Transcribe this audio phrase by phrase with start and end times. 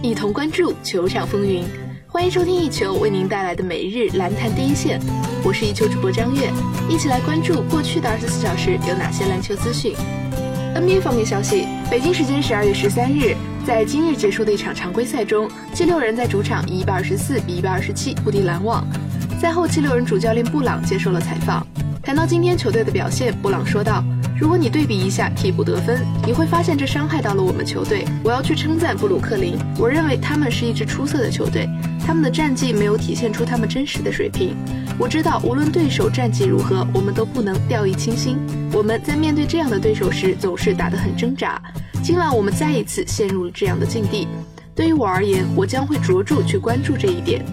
[0.00, 1.64] 一同关注球场风云。
[2.06, 5.00] 欢迎收听一球为您带来的每日篮坛第一线，
[5.42, 6.52] 我是一球主播张悦，
[6.88, 9.94] 一起来关注过去的二十四小时有哪些篮球资讯。
[10.76, 13.34] NBA 方面消息，北京时间十二月十三日，
[13.66, 18.86] 在今日结束的一场常规赛中，七六人在主场以一百二十四比一百二十七不敌篮网。
[19.40, 21.66] 赛后，七六人主教练布朗接受了采访，
[22.04, 24.04] 谈到今天球队的表现，布朗说道。
[24.40, 28.04] 如果你对比一下替补得分，你会发现这伤害到了我们球队。
[28.22, 31.68] 我要去称赞布鲁克林，我认为他们是一支出色的球队，
[32.06, 34.56] 他们的战绩没有体现出他们真实的水平。
[34.96, 38.38] 我知道无论对手战绩如何，我们都不能掉以轻心。
[38.72, 41.60] 我们在面对这样的对手时总是打得很挣扎。
[42.00, 44.28] 今晚我们再一次陷入了这样的境地。
[44.72, 47.44] 对于我而言，我将会着重去关注这一点。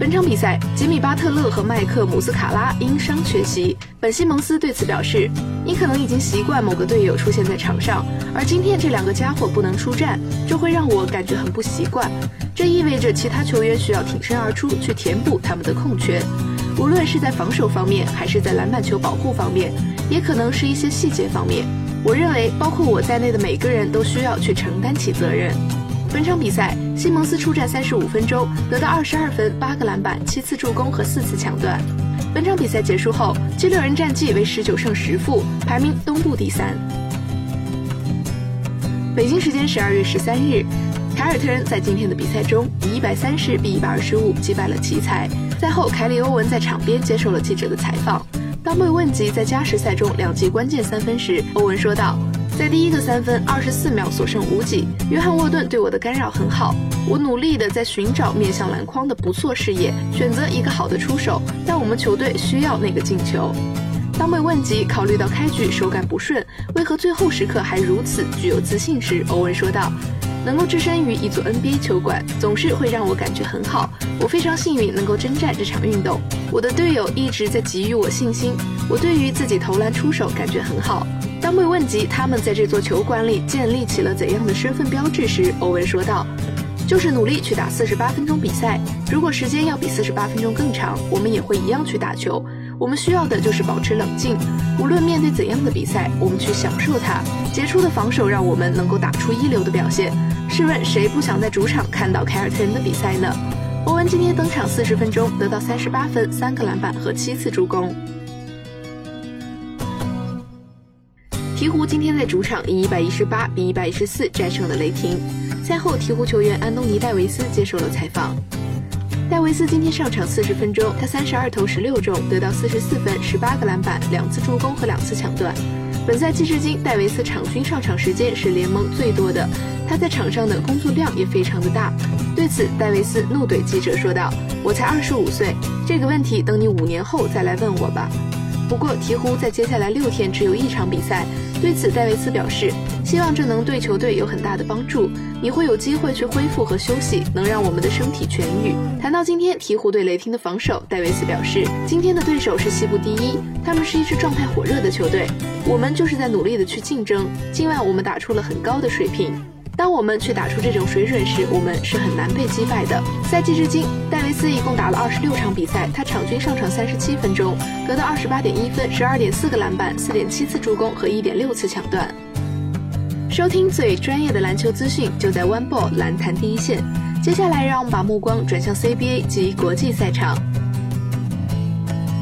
[0.00, 3.76] 本场比赛，吉米·巴特勒和麦克·姆斯卡拉因伤缺席。
[4.00, 5.30] 本·西蒙斯对此表示
[5.62, 8.02] ：“你可能已经习惯某个队友出现在场上，
[8.34, 10.18] 而今天这两个家伙不能出战，
[10.48, 12.10] 这会让我感觉很不习惯。
[12.54, 16.22] 这意味着其他球员需要挺身而出去填补他们的空缺，
[16.78, 19.70] 无论是在防守方面，还是在篮板球保护方面，
[20.08, 21.66] 也可能是一些细节方面。
[22.02, 25.54] 我认为，包括我在内的每个人都需要去承担起责任。”
[26.12, 31.80] 本场比赛，西蒙斯出战三十五分钟，得到二十二分、八个篮板、七次助攻和四次抢断。
[32.34, 36.76] 本场比赛结束后，七六人战绩为十九胜十负，排名东部第三。
[39.14, 40.64] 北京时间十二月十三日，
[41.16, 45.28] 凯尔特人在今天的比赛中以一百三十比一百二十五击败了奇才。
[45.60, 48.24] 赛后，凯里·欧文在场边接受了记者的采访。
[48.64, 52.18] 当被问及在加时赛中两记关键三分时，欧文说道。
[52.58, 56.74] 在第一个三分二十四秒所剩无几，约翰沃顿对我的干扰很好，
[57.08, 63.50] 我努力的在寻找面向篮筐的不错视野，选择一个好的出手，但我们球队需要那个进球。
[64.18, 66.44] 当被问及考虑到开局手感不顺，
[66.74, 69.90] 为何最后时刻还如此具有自信时，欧文说道
[70.44, 73.90] ：“能够置身于一座 NBA 球馆，总是会让我感觉很好。
[74.20, 76.20] 我非常幸运能够征战这场运动，
[76.50, 78.52] 我的队友一直在给予我信心，
[78.88, 81.06] 我对于自己投篮出手感觉很好。”
[81.40, 86.26] 当被问及他们在这座球馆里建立起了怎样的身份标志时，欧文说道
[86.86, 88.78] ：“就是努力去打四十八分钟比赛。
[89.10, 92.44] 如果时间要比四十八分钟更长，我们也会一样去打球。
[92.80, 94.38] 我们需要的就是保持冷静，
[94.78, 97.20] 无论面对怎样的比赛，我们去享受它。
[97.52, 100.10] 杰出的防守让我们能够打出一流的表现。
[100.48, 103.30] 试问谁不想在主场看到凯尔特人的比赛呢？”
[103.84, 107.94] 欧文今天登场四十分钟，得到三十八分、三个篮板和七次助攻。
[111.54, 115.20] 鹈鹕今天在主场以一百一十八比一百一十四战胜了雷霆。
[115.62, 118.34] 赛后，鹈鹕球员安东尼·戴维斯接受了采访。
[119.30, 125.54] 戴维斯今天上场四十分钟，他三十二投十六中，得到四十四分、十八个篮板、两次助攻和两次抢断。
[126.04, 129.48] 本赛季至今，戴维斯场均上场时间是联盟最多的，
[129.88, 131.92] 他在场上的工作量也非常的大。
[132.34, 135.54] 对此，戴维斯怒怼记者说道：“我才二十五岁，
[135.86, 138.10] 这个问题等你五年后再来问我吧。”
[138.68, 141.24] 不过，鹈鹕在接下来六天只有一场比赛。
[141.62, 142.72] 对此，戴维斯表示，
[143.10, 145.10] 希望这能对球队有很大的帮助。
[145.42, 148.72] 你会有机会去恢复和休息，能让我们的身体痊愈。
[149.02, 155.26] 谈到今天鹈鹕对雷霆的防守，戴维斯表示，今天的对手是西部第一，他们是一支状态火热的球队。
[155.66, 157.26] 我们就是在努力的去竞争。
[157.52, 159.34] 今晚我们打出了很高的水平。
[159.76, 163.02] 当我们去打出这种水准时，我们是很难被击败的。
[163.24, 172.08] 赛季至今，戴维斯一共打了二十六场比赛，他场均上场三十七分钟，得到二十八点一分、十二点四个篮板、四点七次助攻和一点六次抢断。
[173.30, 176.82] 收听最专业的篮球资讯，就在 One Ball 篮坛第一线。
[177.22, 180.36] 接下来，让我们把目光转向 CBA 及国际赛场。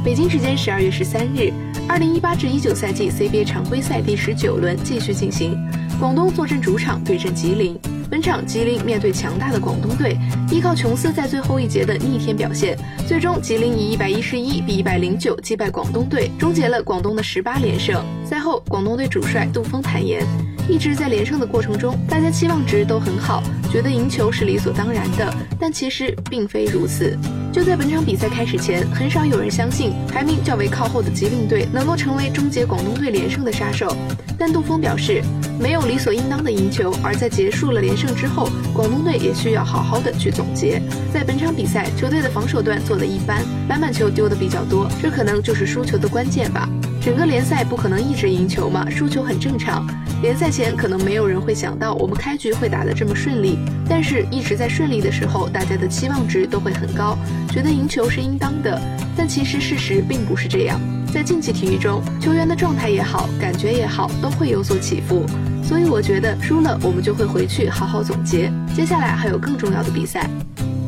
[0.05, 1.51] 北京时间十二月十三日，
[1.89, 5.57] 二零一八至一九赛季 CBA 常规赛第十九轮继续进行。
[5.99, 7.75] 广东坐镇主场对阵吉林，
[8.11, 10.17] 本场吉林面对强大的广东队，
[10.51, 12.77] 依靠琼斯在最后一节的逆天表现，
[13.07, 18.03] 最终吉林以一百一十一比一百零九击败广东队，终结了广东的十八连胜。
[18.25, 20.27] 赛后，广东队主帅杜峰坦言，
[20.71, 27.15] 一直在连胜的过程中，大家期望值都很好，觉得赢球是理所当然的，但其实并非如此。
[27.53, 33.95] 就在本场比赛开始前，很少有人相信排名较为靠后的吉林队能够成为终结广东队连胜的杀手。
[34.39, 35.23] 但杜峰表示，
[35.61, 40.81] 没有理所应当的赢球，而在结束了连胜之后，广东队也需要好好的去总结。
[41.13, 46.69] 在本场比赛，球队的防守端做的一般，篮板球丢的比较多，这可能就是输球的关键吧。
[47.01, 49.87] 整个联赛不可能一直赢球嘛，输球很正常。
[50.21, 53.59] 联赛前可能没有人会想到我们开局会打得这么顺利，
[53.89, 57.17] 但是一直在顺利的时候，大家的期望值都会很高，
[57.51, 58.81] 觉得赢球是应当的。
[59.17, 60.81] 但其实事实并不是这样，
[61.13, 65.25] 在竞技体育中，球员的状态也好，感觉也好，都会有所起伏。
[65.69, 70.27] 所以我觉得输了，我们就会回去好好总结，接下来还有更重要的比赛。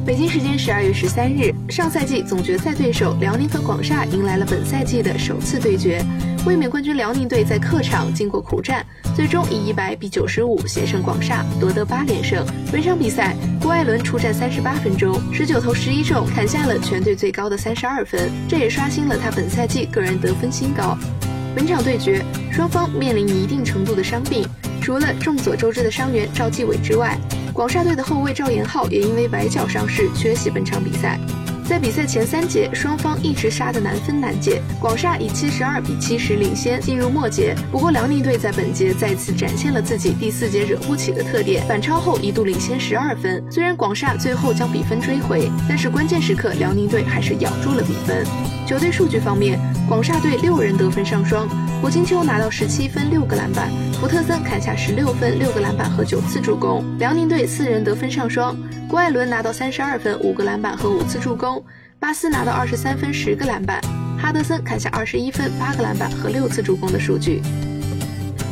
[0.07, 6.03] 北京时间十二月十三日，上赛季总决赛对手辽宁和广厦迎来了本赛季的首次对决。
[6.47, 8.83] 卫冕冠军辽宁队在客场经过苦战，
[9.15, 12.43] 最终以一百比九十五险胜广厦，夺得八连胜。
[12.73, 20.97] 本场比赛，郭艾伦出战三十八分钟，十九投十一中，砍下了全队最高的三十二分，这也刷新了他本赛季个人得分新高。
[21.55, 24.47] 本场对决，双方面临一定程度的伤病，
[24.81, 27.19] 除了众所周知的伤员赵继伟之外。
[27.53, 31.19] 广厦队的后卫赵延浩也因为崴脚伤势缺席本场比赛。
[31.69, 37.55] 在比赛前三节，双方一直杀得难分难解，广厦以七十二比七十领先进入末节。
[37.71, 43.45] 不过辽宁队在本节再次展现了自己第四节惹不起的特点，反超后一度领先十二分。
[43.51, 48.25] 虽然广厦最后将比分追回，但是关键时刻辽宁队还是咬住了比分。
[48.67, 49.57] 球队数据方面，
[49.89, 51.49] 广厦队六人得分上双，
[51.81, 56.85] 胡金秋拿到十七分六个篮板，福特森砍下十六分六个篮板和九次助攻。
[56.99, 58.55] 辽宁队四人得分上双。
[58.87, 61.65] 郭艾伦拿到三十二分、五个篮板和五次助攻，
[61.99, 63.81] 巴斯拿到二十三分、十个篮板，
[64.21, 67.41] 哈德森砍下二十一分、八个篮板和六次助攻的数据。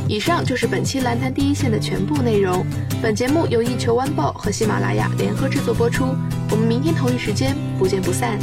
[0.08, 2.64] 以上就是本期篮坛第一线的全部内容。
[3.02, 6.06] 本节目由一球晚报和喜马拉雅联合制作播出。
[6.50, 8.38] 我们明天同一时间不见不散。